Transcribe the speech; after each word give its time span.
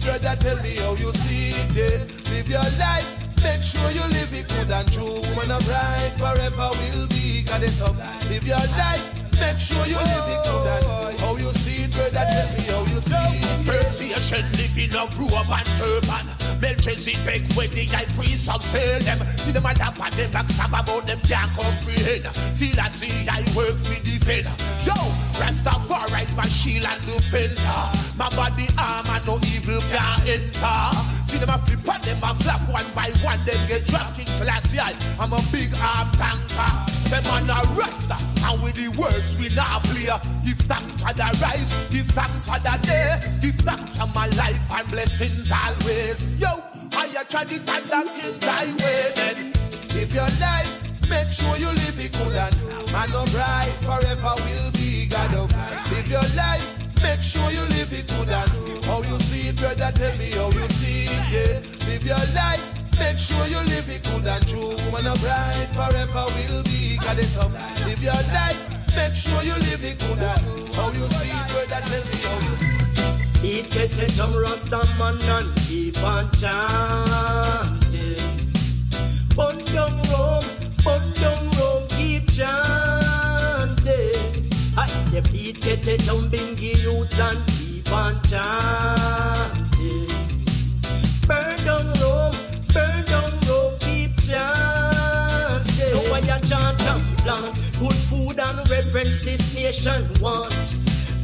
brother. 0.00 0.36
Tell 0.40 0.56
me 0.62 0.76
how 0.76 0.94
you 0.94 1.12
see 1.12 1.50
it. 1.78 2.30
Live 2.30 2.48
your 2.48 2.68
life. 2.78 3.08
Make 3.42 3.62
sure 3.62 3.90
you 3.90 4.02
live 4.02 4.34
it 4.34 4.48
good 4.48 4.70
and 4.70 4.92
true. 4.92 5.20
When 5.36 5.50
a 5.50 5.58
bride 5.60 6.12
forever 6.18 6.70
will 6.78 7.06
be 7.08 7.42
goddess 7.42 7.80
of. 7.80 7.96
Live 8.30 8.46
your 8.46 8.64
life. 8.76 9.04
Make 9.38 9.60
sure 9.60 9.86
you 9.86 9.96
live 9.96 10.28
it 10.34 10.44
good 10.44 10.66
and 10.66 11.20
how 11.20 11.36
you 11.36 11.52
see 11.52 11.84
it, 11.84 11.92
brother. 11.92 12.26
Tell 12.26 12.48
me 12.56 12.62
how 12.72 12.94
you 12.94 13.00
see 13.00 13.38
it. 13.38 13.64
First 13.66 14.00
nation 14.00 14.44
living 14.58 14.94
a 14.94 15.06
robe 15.16 15.50
and 15.50 15.66
turban. 15.78 16.37
Melchizedek 16.60 17.52
when 17.54 17.70
the 17.70 17.84
high 17.86 18.06
priest 18.16 18.50
of 18.50 18.64
Salem. 18.64 19.18
See 19.38 19.52
them 19.52 19.64
a 19.64 19.72
lap 19.74 19.98
and 20.00 20.14
them 20.14 20.32
back 20.32 20.48
stab 20.48 20.70
about 20.70 21.06
them 21.06 21.20
can't 21.20 21.52
comprehend. 21.52 22.26
See 22.54 22.72
that 22.72 22.92
see 22.92 23.28
I 23.28 23.42
works 23.56 23.88
me 23.90 23.98
defend. 24.02 24.46
Yo, 24.84 24.94
Rastafari's 25.38 26.34
my 26.34 26.46
shield 26.46 26.86
and 26.86 27.00
defender. 27.06 27.62
My 28.16 28.28
body 28.34 28.66
armor 28.78 29.20
no 29.26 29.38
evil 29.54 29.80
can 29.92 30.20
enter. 30.26 31.08
See 31.26 31.38
them 31.38 31.50
a 31.50 31.58
flip 31.58 31.86
and 31.86 32.04
them 32.04 32.22
a 32.22 32.34
flap 32.42 32.62
one 32.68 32.86
by 32.94 33.10
one, 33.22 33.44
then 33.44 33.68
get 33.68 33.84
dropped. 33.86 34.17
Selassie, 34.38 34.78
I'm 35.18 35.32
a 35.32 35.40
big 35.50 35.74
arm 35.82 36.12
tanker. 36.12 36.70
Them 37.10 37.26
on 37.26 37.50
a 37.50 37.58
rasta, 37.74 38.16
and 38.46 38.62
with 38.62 38.76
the 38.76 38.86
words 38.86 39.34
we 39.36 39.48
now 39.48 39.80
play. 39.80 40.06
Give 40.44 40.58
thanks 40.70 41.02
for 41.02 41.12
the 41.12 41.26
rise, 41.42 41.74
give 41.90 42.06
thanks 42.14 42.46
for 42.46 42.60
the 42.60 42.78
day, 42.86 43.18
give 43.42 43.56
thanks 43.66 43.98
for 43.98 44.06
my 44.06 44.28
life 44.38 44.60
and 44.70 44.88
blessings 44.92 45.50
always. 45.50 46.22
Yo, 46.38 46.62
I 46.92 47.10
a 47.18 47.24
tried 47.24 47.50
it 47.50 47.68
on 47.68 47.82
the 47.82 48.10
king's 48.14 48.44
highway. 48.44 49.10
Then 49.16 49.52
live 49.90 50.14
your 50.14 50.30
life, 50.38 50.70
make 51.10 51.30
sure 51.32 51.56
you 51.56 51.74
live 51.74 51.98
it 51.98 52.12
good 52.12 52.36
and 52.36 52.92
man 52.92 53.10
no 53.10 53.24
bride 53.34 53.74
forever 53.82 54.34
will 54.38 54.70
be 54.78 55.08
God 55.08 55.34
of. 55.34 55.50
Live 55.90 56.06
your 56.06 56.28
life, 56.38 57.02
make 57.02 57.22
sure 57.22 57.50
you 57.50 57.62
live 57.74 57.92
it 57.92 58.06
good 58.06 58.28
and 58.28 58.84
how 58.84 59.02
you 59.02 59.18
see 59.18 59.48
it, 59.48 59.56
brother. 59.56 59.90
Tell 59.90 60.16
me 60.16 60.30
how 60.30 60.50
Make 63.18 63.26
sure 63.26 63.48
you 63.48 63.58
live 63.58 63.88
it 63.90 64.04
good 64.04 64.26
and 64.28 64.46
true. 64.46 64.76
Woman 64.86 65.08
of 65.08 65.20
bride 65.20 65.68
forever 65.74 66.24
will 66.36 66.62
be 66.62 66.96
goddess 66.98 67.36
of. 67.36 67.52
Live 67.84 68.00
your 68.00 68.12
life. 68.12 68.62
Make 68.94 69.16
sure 69.16 69.42
you 69.42 69.54
live 69.54 69.84
it 69.84 69.98
good 69.98 70.18
and 70.22 70.74
how 70.76 70.92
you 70.92 71.08
see 71.10 71.28
it, 71.34 71.48
brother. 71.50 71.82
Tell 71.84 72.04
me 72.06 72.14
how 72.22 72.38
you 72.46 72.54
see 72.62 72.78
some 74.14 74.36
Rasta 74.36 74.86
man 74.96 75.20
and 75.20 75.52
keep 75.56 76.00
on 76.00 76.30
chanting. 76.30 76.62
Bun 79.34 79.64
down 79.64 80.00
Rome, 80.12 80.44
bun 80.84 81.12
down 81.14 81.50
Rome, 81.58 81.88
keep 81.88 82.30
chanting. 82.30 82.54
I 84.76 84.86
say 84.86 85.22
some 85.98 86.30
bingy 86.30 86.80
youths 86.80 87.18
and 87.18 87.44
keep 87.48 87.90
on 87.90 88.22
chanting. 88.22 90.17
Reverence 98.88 99.18
this 99.20 99.54
nation 99.54 100.10
want? 100.20 100.74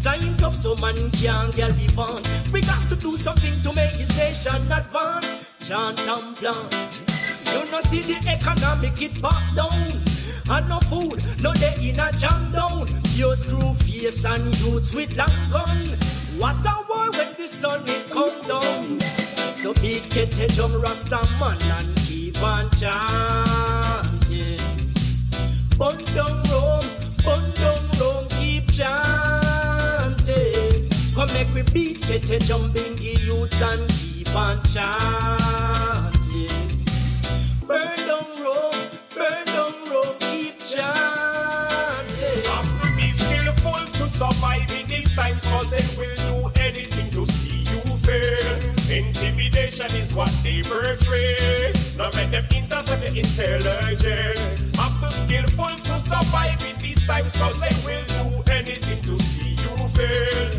Time 0.02 0.36
tough, 0.36 0.54
so 0.54 0.76
man 0.76 1.10
can't 1.12 1.54
get 1.56 1.72
revenge. 1.72 2.28
We 2.52 2.60
got 2.60 2.88
to 2.90 2.96
do 2.96 3.16
something 3.16 3.60
to 3.62 3.72
make 3.72 3.96
this 3.96 4.16
nation 4.18 4.70
advance. 4.70 5.40
Chant 5.60 6.00
and 6.06 6.36
plant. 6.36 7.00
You 7.46 7.64
no 7.70 7.80
see 7.80 8.02
the 8.02 8.16
economic 8.28 9.00
it 9.00 9.22
pop 9.22 9.42
down. 9.54 10.02
And 10.50 10.68
no 10.68 10.78
food, 10.80 11.24
no 11.40 11.54
day 11.54 11.74
in 11.80 11.98
a 11.98 12.12
jam 12.12 12.52
down. 12.52 13.00
Pure 13.14 13.36
screw 13.36 13.74
face 13.74 14.24
and 14.26 14.54
youths 14.60 14.94
with 14.94 15.16
long 15.16 15.50
gun. 15.50 15.96
What 16.36 16.56
a 16.66 16.84
war 16.88 17.10
when 17.12 17.34
the 17.38 17.48
sun 17.48 17.82
it 17.86 18.10
come 18.10 18.42
down. 18.42 19.00
So 19.56 19.72
get 19.72 20.38
a 20.38 20.48
jump 20.48 20.74
rasta 20.82 21.26
man 21.40 21.62
and 21.62 21.96
keep 21.96 22.42
on 22.42 22.68
chanting. 22.72 24.14
Bun 25.78 26.04
down 26.14 26.40
Rome, 26.52 26.83
make 31.44 31.54
we 31.54 31.72
beat, 31.72 32.06
get 32.06 32.30
a 32.30 32.38
jumping 32.38 32.96
the 32.96 33.18
youths 33.24 33.60
and 33.62 33.88
keep 33.88 34.34
on 34.34 34.62
chanting. 34.64 36.04
Burn 37.66 37.96
down 37.96 38.26
Rome, 38.42 38.72
burn 39.14 39.44
down 39.46 39.72
Rome, 39.90 40.16
keep 40.20 40.58
chanting. 40.60 42.44
Have 42.44 42.82
to 42.82 42.96
be 42.96 43.12
skillful 43.12 43.86
to 43.92 44.08
survive 44.08 44.70
in 44.72 44.86
these 44.88 45.12
times, 45.14 45.44
cause 45.46 45.70
they 45.70 45.84
will 45.98 46.14
do 46.16 46.60
anything 46.60 47.10
to 47.10 47.26
see 47.32 47.64
you 47.72 47.96
fail. 47.98 48.60
Intimidation 48.90 49.90
is 49.96 50.14
what 50.14 50.32
they 50.42 50.62
portray. 50.62 51.72
Now 51.96 52.10
make 52.14 52.30
them 52.30 52.46
intercept 52.54 53.02
the 53.02 53.08
intelligence. 53.08 54.54
Have 54.78 55.00
to 55.00 55.10
skillful 55.10 55.78
to 55.84 55.98
survive 55.98 56.62
in 56.64 56.80
these 56.82 57.04
times, 57.06 57.36
cause 57.36 57.58
they 57.60 57.74
will 57.84 58.04
do 58.04 58.52
anything 58.52 59.02
to 59.02 59.22
see 59.22 59.50
you 59.50 59.88
fail. 59.88 60.53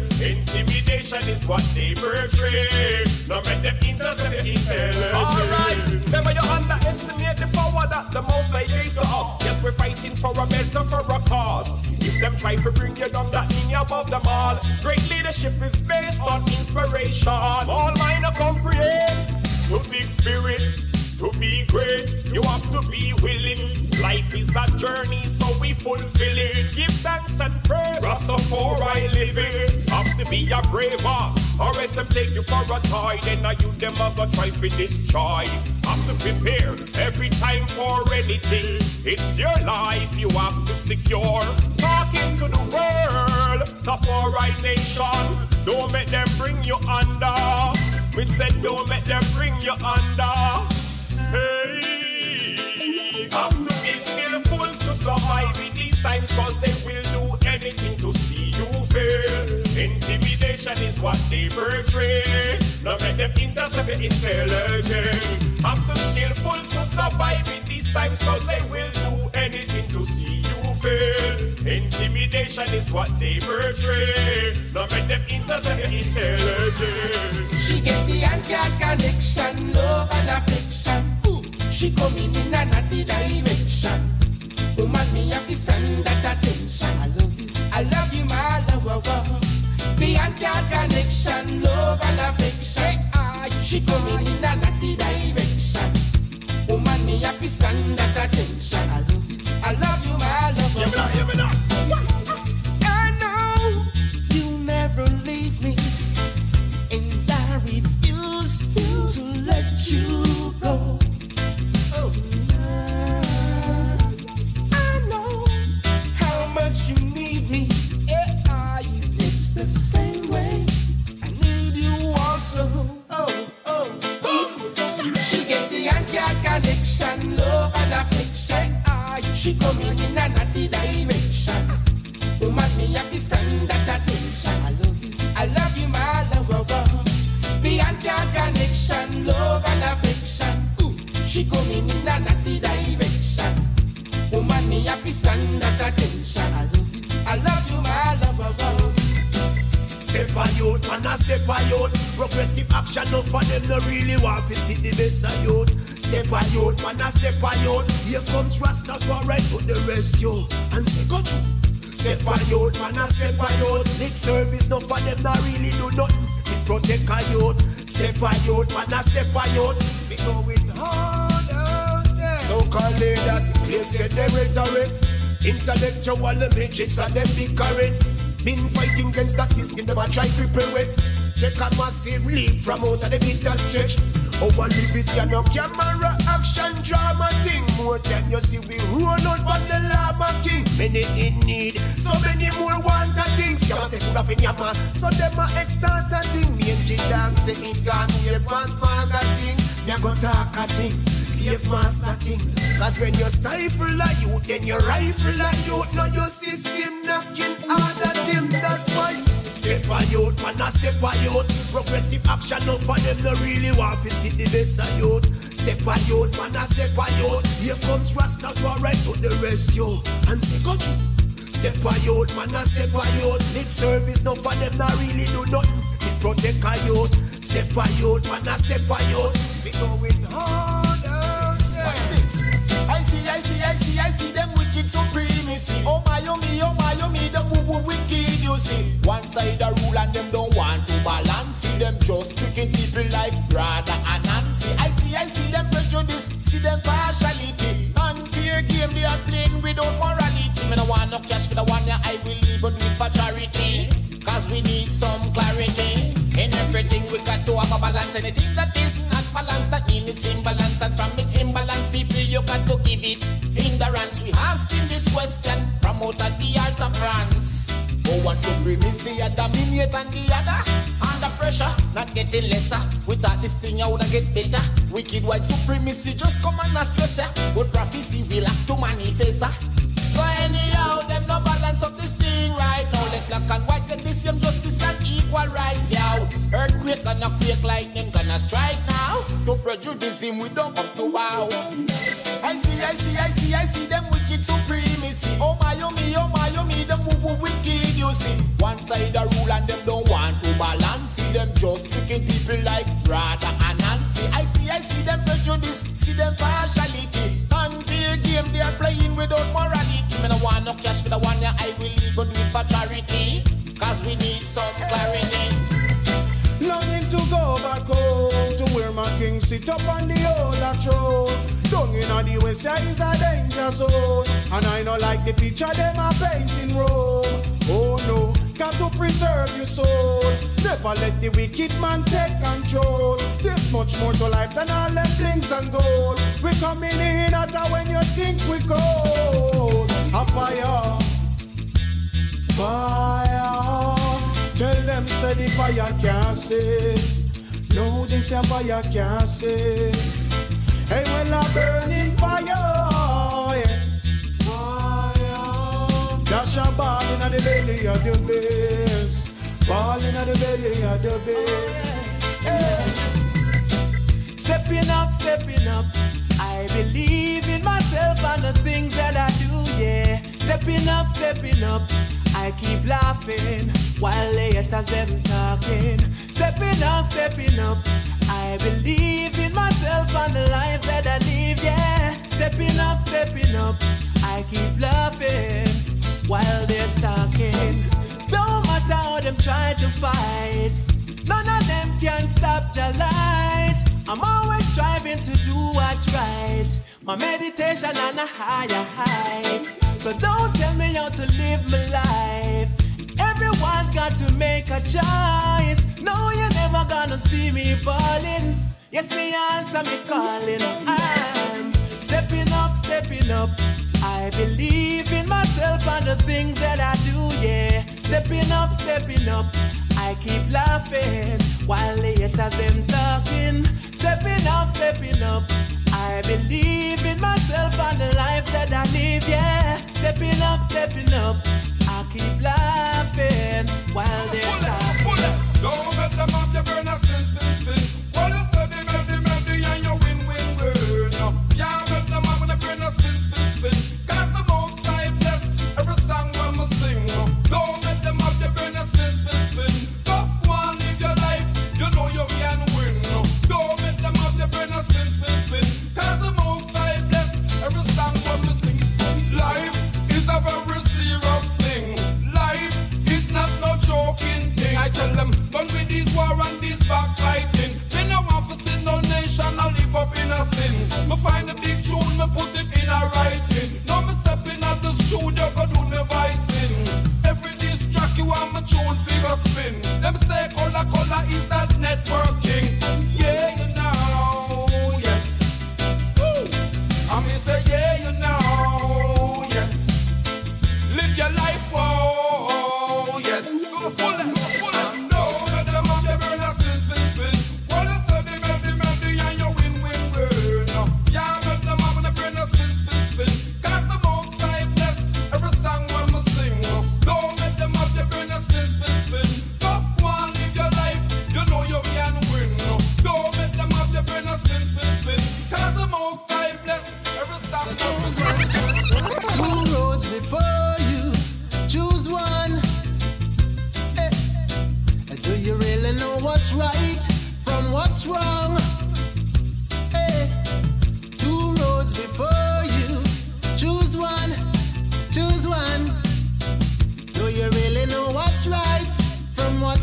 Intimidation 0.55 1.29
is 1.29 1.45
what 1.45 1.61
they 1.73 1.93
portray. 1.93 3.03
Now 3.27 3.41
make 3.41 3.61
them 3.61 3.77
intercept 3.83 4.31
the 4.31 4.49
intelligence. 4.49 5.13
Alright, 5.13 6.11
never 6.11 6.31
you 6.31 6.45
underestimate 6.49 7.37
the 7.37 7.49
power 7.53 7.87
that 7.91 8.11
the 8.11 8.21
most 8.21 8.53
they 8.53 8.65
gave 8.65 8.93
to 8.93 9.01
us. 9.01 9.43
Yes, 9.43 9.61
we're 9.63 9.71
fighting 9.73 10.15
for 10.15 10.31
a 10.31 10.45
better, 10.47 10.83
for 10.85 11.01
a 11.01 11.19
cause. 11.27 11.75
If 11.99 12.21
them 12.21 12.37
try 12.37 12.55
to 12.55 12.71
bring 12.71 12.95
you 12.95 13.09
down, 13.09 13.31
that 13.31 13.53
mean 13.53 13.69
you 13.69 13.77
above 13.77 14.09
them 14.09 14.21
all. 14.27 14.57
Great 14.81 15.09
leadership 15.09 15.61
is 15.61 15.75
based 15.75 16.21
on 16.21 16.41
inspiration. 16.43 17.13
Small 17.23 17.91
mind 17.97 18.25
to 18.25 18.31
comprehend. 18.37 19.45
To 19.67 19.79
big 19.89 20.09
spirit, 20.09 20.85
to 21.17 21.29
be 21.39 21.65
great, 21.65 22.13
you 22.25 22.41
have 22.43 22.69
to 22.71 22.81
be 22.89 23.13
willing. 23.21 23.89
Life 24.01 24.35
is 24.35 24.55
a 24.55 24.65
journey, 24.77 25.27
so 25.27 25.45
we 25.59 25.73
fulfill 25.73 26.37
it. 26.37 26.75
Give 26.75 26.91
thanks 27.01 27.39
and 27.39 27.53
praise. 27.63 28.03
Rastafari 28.03 29.13
live 29.13 29.37
it. 29.37 29.89
Have 29.89 30.17
to 30.17 30.29
be 30.29 30.51
a 30.51 30.61
brave 30.69 31.05
or 31.59 31.67
else 31.79 31.93
them 31.93 32.07
take 32.07 32.31
you 32.31 32.41
for 32.41 32.63
a 32.63 32.79
toy. 32.81 33.19
Then 33.23 33.45
I 33.45 33.53
you 33.53 33.71
them 33.73 33.93
a 33.93 34.13
go 34.15 34.25
try 34.31 34.49
to 34.49 34.69
destroy. 34.69 35.45
Have 35.85 36.05
to 36.07 36.13
prepare 36.23 36.75
every 36.99 37.29
time 37.29 37.67
for 37.67 38.01
anything. 38.13 38.77
It's 39.05 39.39
your 39.39 39.55
life 39.65 40.17
you 40.17 40.29
have 40.29 40.65
to 40.65 40.73
secure. 40.73 41.41
Talking 41.77 42.37
to 42.37 42.47
the 42.47 42.63
world, 42.73 43.67
the 43.83 43.97
foreign 44.05 44.61
nation. 44.61 45.65
Don't 45.65 45.91
make 45.93 46.09
them 46.09 46.27
bring 46.37 46.63
you 46.63 46.75
under. 46.75 47.33
We 48.17 48.25
said 48.25 48.61
don't 48.61 48.87
make 48.89 49.05
them 49.05 49.23
bring 49.33 49.59
you 49.61 49.73
under. 49.73 50.74
Have 53.31 53.51
to 53.51 53.83
be 53.83 53.99
skillful 53.99 54.67
to 54.77 54.95
survive 54.95 55.59
in 55.59 55.73
these 55.75 55.99
times, 56.01 56.33
cause 56.35 56.59
they 56.59 56.73
will 56.85 57.03
do 57.03 57.47
anything 57.47 57.97
to 57.99 58.13
see 58.17 58.51
you 58.51 58.65
fail. 58.85 59.63
Intimidation 59.77 60.77
is 60.79 60.99
what 60.99 61.19
they 61.29 61.49
portray. 61.49 62.57
Now 62.83 62.97
make 63.01 63.17
them 63.17 63.31
intercept 63.39 63.87
your 63.89 63.99
intelligence. 64.01 65.61
Have 65.61 65.85
to 65.87 65.97
skillful 65.97 66.61
to 66.69 66.85
survive 66.85 67.47
in 67.49 67.67
these 67.67 67.91
times, 67.91 68.23
cause 68.23 68.45
they 68.47 68.61
will 68.71 68.91
do 68.91 69.29
anything 69.33 69.87
to 69.89 70.05
see 70.05 70.37
you 70.37 70.73
fail. 70.75 71.67
Intimidation 71.67 72.67
is 72.73 72.91
what 72.91 73.09
they 73.19 73.39
portray. 73.39 74.53
Them 74.73 75.21
intercept 75.29 75.79
your 75.79 75.89
intelligence. 75.89 77.61
She 77.65 77.79
get 77.81 78.05
the 78.07 78.23
anti 78.23 78.69
connection, 78.79 79.73
love 79.73 80.09
and 80.13 80.29
affection. 80.29 80.64
She 81.75 81.91
coming 81.91 82.33
in 82.33 82.53
a 82.53 82.63
naughty 82.67 83.03
direction. 83.03 84.17
Woman, 84.77 85.13
me 85.13 85.29
have 85.31 85.45
to 85.45 85.53
stand 85.53 86.07
at 86.07 86.37
attention. 86.37 86.87
I 87.01 87.07
love 87.09 87.37
you, 87.37 87.49
I 87.73 87.83
love 87.83 88.13
you, 88.13 88.23
my 88.23 88.65
love. 88.85 89.97
The 89.97 90.15
anti 90.15 90.69
connection, 90.69 91.63
love 91.63 91.99
and 92.01 92.19
affection. 92.21 93.11
Ah, 93.13 93.49
she 93.61 93.81
coming 93.81 94.25
in 94.25 94.41
a 94.45 94.55
naughty 94.55 94.95
direction. 94.95 95.91
Woman, 96.69 97.05
me 97.05 97.19
have 97.19 97.41
to 97.41 97.49
stand 97.49 97.99
at 97.99 98.25
attention. 98.25 98.89
I 98.89 99.01
love 99.01 99.29
you, 99.29 99.37
I 99.61 99.73
love 99.73 100.05
you, 100.07 100.17
my 100.17 100.51
love. 100.51 100.75
Give 100.75 100.87
it 100.87 100.97
up, 100.97 101.13
give 101.13 101.29
it 101.29 101.39
up. 101.41 101.64
She 129.45 129.53
coming 129.53 129.99
in 129.99 130.17
a 130.17 130.27
naughty 130.27 130.67
direction. 130.67 131.69
Woman, 132.41 132.77
me 132.77 132.95
to 132.95 133.15
stand 133.19 133.71
at 133.71 134.01
attention. 134.01 134.57
I 134.65 134.71
love 134.71 135.03
you, 135.03 135.13
I 135.35 135.45
love 135.45 135.77
you, 135.77 135.87
my 135.87 136.27
lover. 136.33 136.65
Beyond 137.61 138.03
your 138.03 138.25
connection, 138.33 139.27
love 139.27 139.63
and 139.67 139.83
affection. 139.83 140.71
Ooh, 140.81 140.97
she 141.27 141.45
coming 141.45 141.87
in 141.87 142.07
a 142.07 142.19
naughty 142.21 142.59
direction. 142.59 143.53
Woman, 144.31 144.67
me 144.67 144.83
to 144.83 145.11
stand 145.11 145.63
at 145.63 145.93
attention. 145.93 146.41
I 146.41 146.65
love 146.65 146.95
you, 146.95 147.03
I 147.27 147.35
love 147.35 147.69
you, 147.69 147.81
my 147.81 148.19
lover. 148.21 148.55
Oh, 148.61 148.93
oh. 149.35 150.01
Step 150.01 150.29
a 150.35 150.49
youth, 150.57 150.89
man 150.89 151.05
a 151.05 151.17
step 151.17 151.47
a 151.47 151.61
youth 151.69 152.15
Progressive 152.17 152.71
action, 152.73 153.03
no 153.11 153.21
for 153.21 153.43
them 153.43 153.67
no 153.67 153.77
really 153.81 154.17
want 154.17 154.47
to 154.47 154.55
see 154.55 154.81
the 154.81 154.89
best 154.95 155.25
of 155.25 155.43
youth 155.43 155.84
Step 155.99 156.29
by 156.29 156.41
youth, 156.51 156.81
man 156.83 157.01
a 157.01 157.11
step 157.11 157.39
by 157.39 157.53
youth. 157.63 157.87
Here 158.05 158.21
comes 158.31 158.59
Rastafari 158.59 159.37
to 159.49 159.63
the 159.65 159.75
rescue. 159.87 160.45
And 160.75 160.87
say 160.87 161.07
go 161.07 161.19
through. 161.19 161.91
Step 161.91 162.21
a 162.21 162.35
youth, 162.49 162.79
man 162.79 162.97
a 162.97 163.07
step 163.07 163.39
a 163.39 163.47
youth. 163.59 163.99
Lip 163.99 164.13
service, 164.13 164.69
no 164.69 164.79
for 164.79 164.99
them 164.99 165.21
not 165.23 165.37
really 165.45 165.71
do 165.71 165.91
nothing. 165.95 166.27
We 166.45 166.55
protect 166.65 167.09
a 167.09 167.19
youth. 167.31 167.87
Step 167.87 168.19
by 168.19 168.35
youth, 168.45 168.73
man 168.73 168.93
a 168.93 169.03
step 169.03 169.33
by 169.33 169.45
youth. 169.55 169.79
We 170.09 170.15
going 170.17 170.69
hard 170.69 171.49
out 171.51 172.17
there 172.17 172.37
So-called 172.39 172.99
leaders, 172.99 173.47
get 173.67 174.11
them 174.11 174.29
rhetoric 174.35 174.91
Intellectual 175.45 176.25
images 176.27 176.97
and 176.99 177.13
them 177.13 177.27
bickering 177.35 178.15
been 178.45 178.69
fighting 178.69 179.09
against 179.09 179.35
the 179.35 179.45
system, 179.47 179.87
them 179.87 179.97
a 179.97 180.07
try 180.07 180.25
cripple 180.25 180.71
with. 180.71 180.89
Take 181.33 181.57
a 181.57 181.69
massive 181.77 182.25
leap 182.27 182.63
from 182.63 182.85
out 182.85 183.03
of 183.03 183.09
the 183.09 183.17
bitter 183.19 183.57
stretch. 183.57 183.97
Over 184.41 184.67
liberty 184.67 185.19
and 185.19 185.31
no 185.31 185.43
camera 185.43 186.17
action 186.27 186.75
drama 186.83 187.29
thing. 187.43 187.63
More 187.77 187.99
than 187.99 188.29
you 188.29 188.39
see 188.39 188.59
we 188.59 188.77
roll 188.91 189.07
out 189.07 189.41
but 189.45 189.63
the 189.69 189.79
lava 189.87 190.29
king. 190.43 190.65
Many 190.77 191.03
in 191.15 191.39
need, 191.41 191.79
so 191.95 192.11
many 192.21 192.49
more 192.59 192.79
want 192.83 193.15
the 193.15 193.23
things. 193.39 193.63
Can't 193.67 193.89
say 193.89 193.99
food 193.99 194.17
off 194.17 194.29
in 194.29 194.39
yama, 194.39 194.73
ah. 194.73 194.91
so 194.93 195.09
them 195.09 195.39
a 195.39 195.47
extort 195.55 196.11
a 196.11 196.21
thing. 196.35 196.51
Me 196.57 196.71
and 196.71 196.83
G 196.85 196.97
dance 197.07 197.39
say 197.47 197.55
it 197.55 197.85
gone, 197.85 198.11
we 198.27 198.37
pass 198.45 198.75
maga 198.79 199.23
thing. 199.39 199.57
They 199.85 199.95
go 200.01 200.13
talk 200.15 200.55
a 200.57 200.67
thing, 200.73 201.05
slave 201.07 201.63
master 201.69 202.17
thing. 202.19 202.41
Cause 202.77 202.99
when 202.99 203.13
you 203.13 203.29
stifle 203.31 203.87
a 203.87 204.09
youth, 204.19 204.43
then 204.47 204.67
you 204.67 204.77
rifle 204.77 205.39
a 205.39 205.51
youth. 205.63 205.95
Now 205.95 206.07
your 206.07 206.27
system 206.27 207.03
knocking 207.03 207.55
harder 207.69 208.13
team, 208.27 208.49
that's 208.49 208.89
why. 208.95 209.44
Step 209.51 209.87
by 209.87 210.01
youth, 210.09 210.41
man 210.43 210.61
a 210.61 210.71
step 210.71 210.99
by 210.99 211.13
youth. 211.23 211.47
Progressive 211.71 212.25
action, 212.27 212.65
no 212.65 212.77
for 212.77 212.97
them 212.99 213.23
no 213.23 213.33
really 213.43 213.71
want 213.77 214.01
to 214.03 214.09
see 214.09 214.29
the 214.29 214.45
best 214.45 214.79
of 214.79 214.99
youth. 214.99 215.25
Step 215.55 215.83
by 215.83 215.95
youth, 216.07 216.37
man 216.37 216.55
a 216.55 216.65
step 216.65 216.93
by 216.95 217.07
youth. 217.21 217.45
Here 217.61 217.75
comes 217.85 218.13
Rastafari 218.13 218.93
to 219.05 219.19
the 219.19 219.29
rescue. 219.41 220.01
And 220.29 220.43
say, 220.43 220.63
go 220.63 220.73
through. 220.73 221.51
Step 221.51 221.81
by 221.81 221.95
youth, 222.03 222.35
man 222.35 222.53
a 222.53 222.65
step 222.65 222.91
by 222.91 223.07
youth. 223.21 223.41
Lip 223.55 223.67
service, 223.67 224.23
no 224.23 224.35
for 224.35 224.53
them 224.55 224.77
not 224.77 224.93
really 224.99 225.25
do 225.25 225.45
nothing. 225.47 225.81
We 226.01 226.09
protect 226.21 226.63
a 226.65 226.73
youth. 226.85 227.13
Step 227.43 227.73
by 227.73 227.87
youth, 227.97 228.29
man 228.29 228.47
a 228.47 228.57
step 228.57 228.81
by 228.87 229.01
youth. 229.09 229.33
We 229.63 229.71
going 229.71 230.23
hard 230.29 231.05
out 231.05 231.59
there. 231.73 231.85
Watch 231.85 232.03
this. 232.13 232.41
I 232.89 233.01
see, 233.01 233.27
I 233.27 233.39
see, 233.39 233.61
I 233.61 233.73
see, 233.73 233.99
I 233.99 234.09
see 234.09 234.31
them 234.31 234.54
see. 238.57 238.97
One 239.03 239.27
side 239.29 239.61
a 239.61 239.73
rule 239.81 239.97
and 239.97 240.13
them 240.13 240.31
don't 240.31 240.55
want 240.55 240.87
to 240.87 240.97
balance. 241.03 241.57
See 241.57 241.77
them 241.77 241.97
just 241.99 242.37
tricking 242.37 242.71
people 242.71 243.05
like 243.11 243.35
brother 243.49 243.97
and 244.07 244.23
Nancy. 244.25 244.69
I 244.77 244.89
see, 244.97 245.15
I 245.15 245.25
see 245.27 245.51
them 245.51 245.69
prejudice, 245.69 246.31
see 246.43 246.59
them 246.59 246.81
partiality. 246.81 247.93
Unfair 247.97 248.61
game 248.63 248.93
they 248.93 249.05
are 249.05 249.17
playing 249.29 249.61
without 249.61 249.93
morality. 249.99 250.69
Me 250.69 250.75
no 250.75 250.85
want 250.85 251.11
no 251.11 251.19
cash 251.19 251.47
for 251.47 251.55
the 251.55 251.63
one 251.63 251.85
yeah, 251.85 251.99
I 252.03 252.17
will 252.23 252.41
even 252.49 252.73
do 252.75 252.87
for 252.99 253.09
charity. 253.09 253.89
Cause 254.23 254.49
we 254.49 254.61
need 254.61 254.91
some 254.91 255.21
clarity. 255.33 256.13
In 256.35 256.53
everything 256.53 257.03
we 257.11 257.19
got 257.19 257.45
to 257.45 257.59
have 257.59 257.71
a 257.71 257.79
balance. 257.79 258.15
Anything 258.15 258.55
that 258.55 258.75
is 258.77 258.97
not 258.99 259.25
balanced, 259.33 259.71
that 259.71 259.87
means 259.87 260.09
it's 260.09 260.27
imbalance. 260.27 260.81
And 260.81 260.97
from 260.97 261.17
its 261.19 261.37
imbalance, 261.37 261.87
people, 261.91 262.19
you 262.19 262.41
got 262.41 262.65
to 262.67 262.77
give 262.83 263.03
it 263.03 263.23
ignorance. 263.55 264.21
We 264.21 264.31
asking 264.33 264.87
this 264.87 265.07
question 265.13 265.75
of 265.85 266.17
the 266.17 266.59
art 266.59 266.81
of 266.81 266.97
France. 266.97 267.34
One 268.25 268.41
supremacy, 268.41 269.19
a 269.21 269.29
dominate 269.29 269.93
and 269.93 270.11
the 270.11 270.33
other 270.33 270.59
under 271.05 271.29
pressure, 271.37 271.69
not 271.93 272.11
getting 272.15 272.49
lesser. 272.49 272.81
We 273.05 273.17
thought 273.17 273.39
this 273.43 273.53
thing 273.53 273.83
I 273.83 273.87
woulda 273.87 274.07
get 274.09 274.33
better. 274.33 274.63
Wicked 274.91 275.23
white 275.23 275.43
supremacy 275.43 276.15
just 276.15 276.41
come 276.41 276.57
and 276.63 276.87
stress 276.87 277.19
ya. 277.19 277.27
But 277.53 277.71
prophecy 277.71 278.23
will 278.23 278.45
have 278.45 278.65
to 278.65 278.77
manifest 278.77 279.41
ya. 279.41 279.49
So 280.15 280.23
anyhow, 280.41 281.07
them 281.07 281.27
no 281.27 281.39
balance 281.39 281.83
up 281.83 281.99
this 281.99 282.15
thing 282.15 282.51
right 282.55 282.87
now. 282.91 283.05
Let 283.11 283.27
black 283.27 283.59
and 283.59 283.63
white 283.67 283.87
get 283.87 284.03
the 284.03 284.13
same 284.15 284.39
justice 284.39 284.81
and 284.81 284.97
equal 285.05 285.45
rights, 285.53 285.91
yo. 285.91 286.27
Earthquake 286.51 287.03
gonna 287.03 287.29
quake, 287.39 287.63
lightning 287.63 288.09
gonna 288.09 288.39
strike 288.39 288.79
now. 288.87 289.21
To 289.45 289.55
prejudice 289.55 290.19
him, 290.19 290.39
we 290.39 290.49
don't 290.49 290.75
come 290.75 290.89
to 290.95 291.05
wow. 291.11 291.47
I 292.41 292.55
see, 292.55 292.81
I 292.81 292.93
see, 292.95 293.17
I 293.17 293.29
see, 293.29 293.53
I 293.53 293.65
see 293.65 293.85
them 293.85 294.05
wicked 294.09 294.43
supremacy. 294.43 295.37
Oh 295.39 295.57
my, 295.61 295.77
oh 295.83 295.91
me, 295.91 296.15
oh 296.17 296.27
my, 296.29 296.51
oh 296.57 296.65
me, 296.65 296.83
them 296.85 297.04
woo 297.25 297.35
wicked, 297.41 297.97
you 297.97 298.09
see. 298.21 298.37
One 298.59 298.77
side 298.85 299.15
a 299.15 299.25
rule 299.33 299.51
and 299.51 299.67
them 299.67 299.79
don't 299.85 300.07
want 300.09 300.43
to 300.43 300.51
balance. 300.57 301.11
See 301.17 301.31
them 301.33 301.49
just 301.55 301.91
tricking 301.91 302.27
people 302.27 302.61
like 302.63 302.87
brother 303.03 303.51
and 303.65 303.79
Nancy. 303.79 304.25
I 304.31 304.43
see, 304.53 304.69
I 304.69 304.79
see 304.81 305.01
them 305.01 305.23
prejudice, 305.25 305.83
see 305.97 306.13
them 306.13 306.35
partiality. 306.37 307.41
Unfair 307.51 308.17
game 308.17 308.47
they 308.53 308.61
are 308.61 308.71
playing 308.73 309.15
without 309.15 309.47
morality. 309.53 310.21
Me 310.21 310.29
no 310.29 310.37
want 310.43 310.65
no 310.65 310.73
cash 310.75 311.01
for 311.01 311.09
the 311.09 311.19
one 311.19 311.41
yeah, 311.41 311.57
I 311.59 311.73
will 311.79 311.91
even 312.05 312.29
do 312.31 312.41
it 312.41 312.49
for 312.53 312.63
charity. 312.69 313.43
Cause 313.79 314.01
we 314.03 314.15
need 314.15 314.43
some 314.55 314.73
clarity. 314.89 315.45
Longing 316.61 317.09
to 317.09 317.17
go 317.29 317.57
back 317.65 317.83
home 317.83 318.55
to 318.57 318.65
where 318.73 318.91
my 318.91 319.05
king 319.17 319.39
sit 319.39 319.67
up 319.67 319.85
on 319.89 320.07
the 320.07 320.17
old 320.37 320.81
throne. 320.81 321.34
The 322.23 322.39
west 322.41 322.61
side 322.61 322.83
is 322.87 322.99
a 322.99 323.11
danger 323.19 323.69
zone, 323.71 324.25
and 324.51 324.65
I 324.65 324.83
know 324.83 324.95
like 324.97 325.23
the 325.25 325.33
picture 325.33 325.71
them 325.73 325.99
a 325.99 326.09
painting. 326.11 326.75
Oh 326.77 327.97
no, 328.07 328.33
got 328.57 328.73
to 328.73 328.89
preserve 328.97 329.55
your 329.55 329.65
soul. 329.65 330.21
Never 330.63 330.95
let 331.01 331.21
the 331.21 331.29
wicked 331.35 331.79
man 331.79 332.03
take 332.03 332.41
control. 332.41 333.17
There's 333.43 333.71
much 333.71 333.99
more 333.99 334.13
to 334.13 334.27
life 334.29 334.55
than 334.55 334.69
all 334.71 334.89
them 334.89 335.05
blinks 335.19 335.51
and 335.51 335.71
gold. 335.71 336.19
We 336.41 336.51
coming 336.59 336.99
in 336.99 337.33
hotter 337.33 337.71
when 337.71 337.89
you 337.89 338.01
think 338.01 338.41
we 338.49 338.59
cold. 338.67 339.91
A 340.13 340.25
fire, 340.33 340.97
fire. 342.55 343.95
Tell 344.57 344.81
them 344.83 345.07
say 345.07 345.33
the 345.33 345.47
fire 345.51 345.93
can't 346.01 346.35
save. 346.35 347.75
No, 347.75 348.05
this 348.05 348.31
a 348.31 348.41
fire 348.43 348.81
can't 348.91 349.29
save. 349.29 350.24
Hey, 350.87 351.03
when 351.13 351.33
I 351.33 351.41
burning 351.51 352.11
fire, 352.17 352.45
yeah. 352.45 353.81
Dash 356.25 356.57
a 356.57 356.71
ball 356.73 357.01
in 357.13 357.19
the 357.31 357.41
belly 357.43 357.87
of 357.87 358.03
the 358.03 358.13
beast. 358.27 359.33
Ball 359.67 359.99
in 360.03 360.13
the 360.13 360.35
belly 360.39 360.83
of 360.83 361.01
the 361.01 361.19
beast. 361.25 362.45
Hey. 362.45 362.85
Stepping 364.37 364.89
up, 364.91 365.11
stepping 365.11 365.67
up. 365.67 365.85
I 366.39 366.67
believe 366.71 367.49
in 367.49 367.63
myself 367.63 368.23
and 368.23 368.43
the 368.43 368.53
things 368.61 368.95
that 368.95 369.17
I 369.17 369.29
do, 369.41 369.65
yeah. 369.81 370.21
Stepping 370.37 370.87
up, 370.87 371.07
stepping 371.07 371.63
up. 371.63 371.81
I 372.35 372.51
keep 372.61 372.85
laughing 372.85 373.71
while 373.99 374.37
haters 374.37 374.85
them 374.85 375.23
talking. 375.23 375.99
Stepping 376.31 376.83
up, 376.83 377.05
stepping 377.05 377.57
up. 377.57 377.79
I 378.55 378.57
believe 378.57 379.37
in 379.37 379.53
myself 379.53 380.15
and 380.15 380.33
the 380.33 380.49
life 380.49 380.81
that 380.83 381.05
I 381.05 381.17
live, 381.27 381.61
yeah. 381.61 382.15
Stepping 382.29 382.79
up, 382.79 382.99
stepping 383.05 383.53
up. 383.53 383.75
I 384.23 384.45
keep 384.49 384.79
laughing 384.79 385.67
while 386.29 386.65
they're 386.65 386.87
talking. 387.03 387.75
No 388.31 388.61
matter 388.61 388.93
how 388.93 389.19
them 389.19 389.35
try 389.35 389.73
to 389.73 389.89
fight, 389.89 390.71
none 391.27 391.49
of 391.49 391.67
them 391.67 391.99
can 391.99 392.29
stop 392.29 392.71
the 392.71 392.95
light. 392.97 393.83
I'm 394.07 394.21
always 394.21 394.65
striving 394.71 395.21
to 395.21 395.37
do 395.43 395.57
what's 395.75 396.07
right. 396.13 396.69
My 397.03 397.17
meditation 397.17 397.97
on 397.97 398.17
a 398.17 398.25
higher 398.25 398.85
height. 398.95 399.65
So 399.99 400.13
don't 400.13 400.55
tell 400.55 400.73
me 400.75 400.93
how 400.93 401.09
to 401.09 401.25
live 401.33 401.69
my 401.69 401.87
life. 401.87 402.84
Everyone's 403.19 403.93
got 403.93 404.15
to 404.17 404.33
make 404.33 404.69
a 404.69 404.79
choice. 404.81 405.81
No, 406.01 406.31
you're 406.31 406.55
never 406.61 406.85
gonna 406.87 407.17
see 407.17 407.51
me 407.51 407.75
balling. 407.83 408.57
Yes, 408.91 409.15
me 409.15 409.33
answer 409.33 409.83
me 409.83 409.97
calling. 410.07 410.61
I'm 410.87 411.73
stepping 411.99 412.51
up, 412.53 412.75
stepping 412.75 413.29
up. 413.31 413.49
I 414.03 414.29
believe 414.31 415.11
in 415.11 415.27
myself 415.27 415.87
and 415.87 416.05
the 416.07 416.15
things 416.23 416.59
that 416.59 416.79
I 416.79 416.93
do, 417.09 417.45
yeah. 417.45 417.83
Stepping 418.03 418.51
up, 418.51 418.71
stepping 418.73 419.27
up. 419.27 419.47
I 419.97 420.15
keep 420.21 420.49
laughing 420.51 421.39
while 421.65 421.95
the 421.95 422.13
haters 422.19 422.55
them 422.57 422.85
talking. 422.87 423.65
Stepping 423.97 424.47
up, 424.47 424.75
stepping 424.75 425.21
up. 425.23 425.43
I 425.91 426.21
believe 426.21 427.05
in 427.05 427.19
myself 427.19 427.79
and 427.79 427.99
the 427.99 428.15
life 428.15 428.45
that 428.51 428.71
I 428.71 428.83
live, 428.93 429.27
yeah. 429.27 429.81
Stepping 429.93 430.41
up, 430.41 430.71
stepping 430.71 431.13
up. 431.13 431.37
Keep 432.17 432.41
laughing 432.41 433.67
while 433.93 434.27
they're 434.31 434.59
laughing. 434.61 435.61
Don't 435.61 435.97
let 435.97 436.11
them 436.11 436.29
have 436.29 436.53
your 436.53 436.63
burner 436.63 436.97
spin, 437.03 437.25
spin, 437.25 437.77
spin. 437.77 438.04
Spin. 479.43 479.81
Them 480.01 480.15
say 480.17 480.47
color 480.55 480.85
color 480.91 481.23
is 481.29 481.47
that 481.49 481.69
networking. 481.79 482.44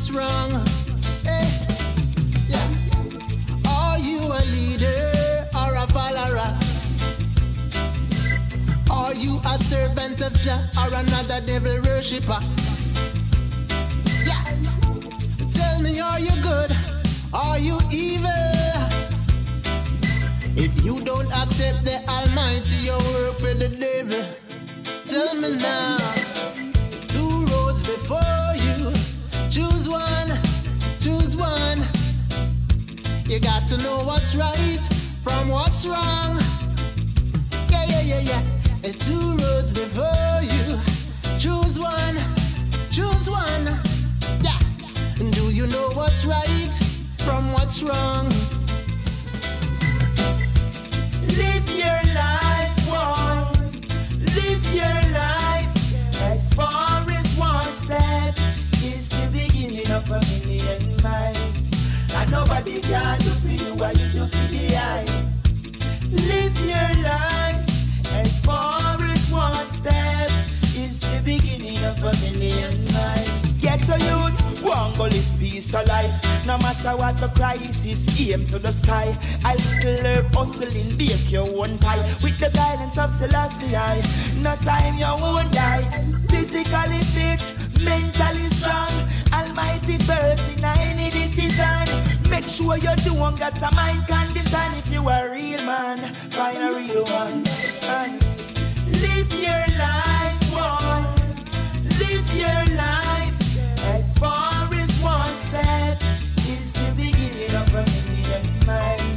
From 0.09 0.16
what's 0.16 0.32
wrong? 0.32 0.64
Eh. 1.26 1.47
Yeah. 2.49 2.68
Are 3.68 3.99
you 3.99 4.18
a 4.18 4.42
leader 4.50 5.49
or 5.54 5.75
a 5.75 5.87
follower? 5.88 6.59
Are 8.90 9.14
you 9.14 9.40
a 9.44 9.59
servant 9.59 10.21
of 10.23 10.32
Jah 10.40 10.71
or 10.78 10.88
another 10.94 11.40
devil 11.44 11.80
worshipper? 11.82 12.40
Yeah. 14.25 14.42
Tell 15.50 15.80
me, 15.80 16.00
are 16.00 16.21
you 16.21 16.42
good? 16.42 16.76
Are 17.32 17.59
you 17.59 17.78
evil? 17.90 18.28
If 20.56 20.85
you 20.85 21.00
don't 21.00 21.30
accept 21.32 21.85
the 21.85 22.02
Almighty, 22.09 22.76
you 22.87 22.92
work 23.14 23.37
for 23.38 23.54
the 23.54 23.68
devil. 23.68 24.25
Tell 25.06 25.35
me 25.35 25.56
now. 25.56 26.01
Got 33.43 33.69
to 33.69 33.77
know 33.79 34.03
what's 34.05 34.35
right 34.35 34.85
from 35.23 35.49
what's 35.49 35.87
wrong. 35.87 36.39
Yeah, 37.71 37.85
yeah, 37.87 38.03
yeah, 38.03 38.21
yeah. 38.21 38.43
There's 38.81 38.97
two 38.97 39.37
roads 39.37 39.73
before 39.73 40.43
you. 40.43 40.79
Choose 41.39 41.79
one, 41.79 42.17
choose 42.91 43.29
one. 43.29 43.65
Yeah. 44.43 44.59
Do 45.31 45.51
you 45.51 45.67
know 45.67 45.91
what's 45.95 46.25
right 46.25 46.73
from 47.19 47.53
what's 47.53 47.83
wrong? 47.83 48.29
Live 51.39 51.69
your 51.71 52.03
life, 52.15 52.79
one. 52.89 53.73
Live 54.37 54.65
your 54.73 55.01
life 55.13 56.23
as 56.23 56.53
far 56.55 57.05
as 57.11 57.37
one 57.39 57.73
step 57.73 58.39
is 58.85 59.09
the 59.11 59.29
beginning 59.33 59.91
of 59.91 60.09
a 60.11 60.21
million 60.47 60.97
miles. 61.03 61.71
And 62.15 62.31
nobody 62.31 62.81
can 62.81 63.19
what 63.83 63.99
you 63.99 64.09
do 64.12 64.27
for 64.27 64.49
the 64.55 64.77
eye. 64.77 65.05
Live 66.31 66.57
your 66.71 67.03
life 67.03 67.67
as 68.23 68.45
far 68.47 69.03
as 69.03 69.33
one 69.33 69.71
step 69.71 70.31
is 70.77 71.01
the 71.01 71.21
beginning 71.25 71.83
of 71.91 71.99
a 71.99 72.12
million 72.23 72.77
miles. 72.95 73.59
Get 73.59 73.83
a 73.89 73.99
youth, 74.07 74.39
go 74.62 74.73
and 74.73 74.97
go 74.97 75.05
live 75.05 75.31
peace 75.41 75.75
of 75.75 75.89
life. 75.89 76.15
No 76.47 76.59
matter 76.59 76.95
what 76.97 77.17
the 77.17 77.27
crisis, 77.35 78.07
aim 78.21 78.45
to 78.45 78.61
the 78.61 78.71
sky. 78.71 79.19
A 79.45 79.57
little 79.57 80.07
herb 80.07 80.33
hustling, 80.33 80.97
bake 80.97 81.33
your 81.33 81.49
own 81.59 81.77
pie. 81.79 82.05
With 82.23 82.39
the 82.39 82.51
guidance 82.51 82.99
of 82.99 83.11
Selassie, 83.11 83.75
no 84.41 84.55
time 84.62 84.95
you 84.95 85.12
won't 85.21 85.51
die. 85.51 85.89
Physically 86.29 87.03
fit, 87.15 87.43
mentally 87.81 88.47
strong. 88.47 88.93
Almighty 89.43 89.99
first 89.99 90.57
in 90.57 90.65
any 90.65 91.11
decision. 91.11 91.85
Make 92.31 92.49
sure 92.49 92.77
you 92.77 92.95
don't 93.05 93.39
got 93.39 93.61
a 93.61 93.75
mind 93.75 94.07
condition. 94.07 94.69
If 94.79 94.93
you 94.93 95.09
a 95.09 95.31
real 95.31 95.65
man, 95.67 95.99
find 96.31 96.59
a 96.59 96.71
real 96.79 97.05
one. 97.05 97.43
And 97.99 98.23
live 99.03 99.33
your 99.47 99.65
life, 99.79 100.43
one. 100.55 101.15
Live 102.01 102.29
your 102.35 102.77
life 102.77 103.37
as 103.95 104.17
far 104.17 104.73
as 104.73 104.93
one 105.03 105.37
step 105.37 106.01
is 106.49 106.73
the 106.75 106.93
beginning 106.97 107.55
of 107.55 107.69
a 107.75 107.85
million 108.11 108.67
miles. 108.67 109.13